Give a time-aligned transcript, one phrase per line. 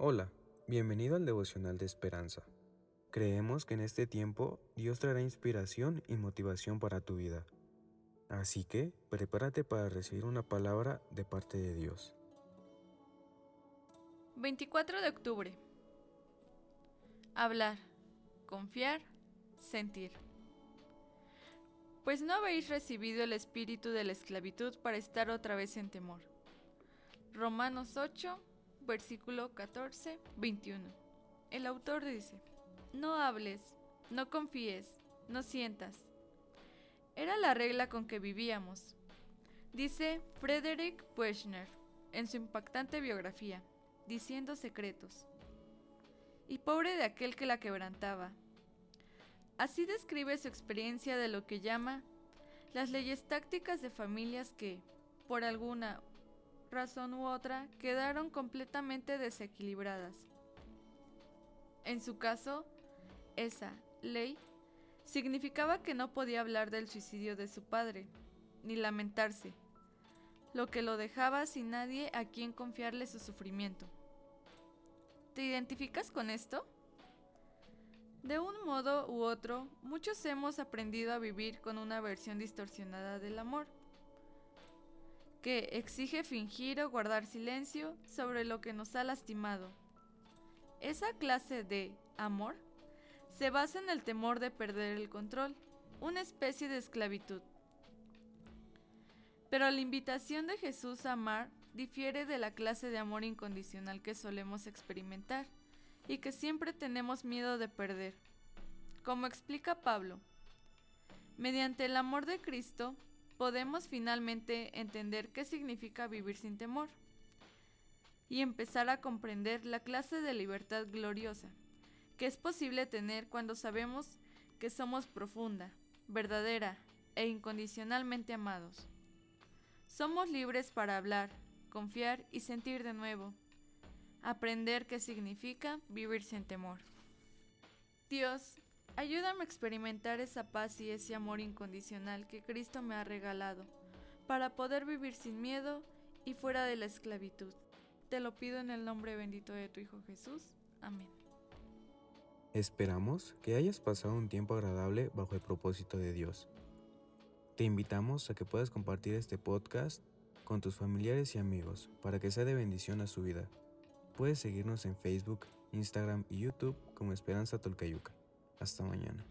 [0.00, 0.30] Hola,
[0.68, 2.44] bienvenido al devocional de esperanza.
[3.10, 7.44] Creemos que en este tiempo Dios traerá inspiración y motivación para tu vida.
[8.28, 12.14] Así que prepárate para recibir una palabra de parte de Dios.
[14.36, 15.52] 24 de octubre.
[17.34, 17.78] Hablar,
[18.46, 19.00] confiar,
[19.56, 20.12] sentir.
[22.04, 26.20] Pues no habéis recibido el espíritu de la esclavitud para estar otra vez en temor.
[27.34, 28.40] Romanos 8,
[28.88, 30.82] versículo 14, 21.
[31.50, 32.40] El autor dice,
[32.92, 33.60] no hables,
[34.10, 34.86] no confíes,
[35.28, 36.04] no sientas.
[37.14, 38.96] Era la regla con que vivíamos,
[39.72, 41.68] dice Frederick Buechner
[42.12, 43.62] en su impactante biografía,
[44.06, 45.26] diciendo secretos.
[46.48, 48.32] Y pobre de aquel que la quebrantaba.
[49.58, 52.02] Así describe su experiencia de lo que llama
[52.72, 54.80] las leyes tácticas de familias que,
[55.26, 56.00] por alguna
[56.70, 60.14] razón u otra, quedaron completamente desequilibradas.
[61.84, 62.66] En su caso,
[63.36, 63.72] esa
[64.02, 64.36] ley
[65.04, 68.06] significaba que no podía hablar del suicidio de su padre,
[68.62, 69.54] ni lamentarse,
[70.52, 73.86] lo que lo dejaba sin nadie a quien confiarle su sufrimiento.
[75.34, 76.66] ¿Te identificas con esto?
[78.22, 83.38] De un modo u otro, muchos hemos aprendido a vivir con una versión distorsionada del
[83.38, 83.66] amor
[85.42, 89.72] que exige fingir o guardar silencio sobre lo que nos ha lastimado.
[90.80, 92.56] Esa clase de amor
[93.38, 95.56] se basa en el temor de perder el control,
[96.00, 97.40] una especie de esclavitud.
[99.50, 104.14] Pero la invitación de Jesús a amar difiere de la clase de amor incondicional que
[104.14, 105.46] solemos experimentar
[106.06, 108.14] y que siempre tenemos miedo de perder.
[109.04, 110.20] Como explica Pablo,
[111.36, 112.96] mediante el amor de Cristo
[113.38, 116.88] podemos finalmente entender qué significa vivir sin temor
[118.28, 121.48] y empezar a comprender la clase de libertad gloriosa
[122.18, 124.18] que es posible tener cuando sabemos
[124.58, 125.72] que somos profunda,
[126.08, 126.76] verdadera
[127.14, 128.88] e incondicionalmente amados.
[129.86, 131.30] Somos libres para hablar,
[131.70, 133.32] confiar y sentir de nuevo,
[134.22, 136.80] aprender qué significa vivir sin temor.
[138.10, 138.60] Dios,
[138.98, 143.64] Ayúdame a experimentar esa paz y ese amor incondicional que Cristo me ha regalado,
[144.26, 145.84] para poder vivir sin miedo
[146.24, 147.52] y fuera de la esclavitud.
[148.08, 150.52] Te lo pido en el nombre bendito de tu Hijo Jesús.
[150.82, 151.06] Amén.
[152.54, 156.48] Esperamos que hayas pasado un tiempo agradable bajo el propósito de Dios.
[157.54, 160.02] Te invitamos a que puedas compartir este podcast
[160.42, 163.48] con tus familiares y amigos para que sea de bendición a su vida.
[164.16, 168.17] Puedes seguirnos en Facebook, Instagram y YouTube como Esperanza Tolcayuca.
[168.60, 169.24] Hasta mañana.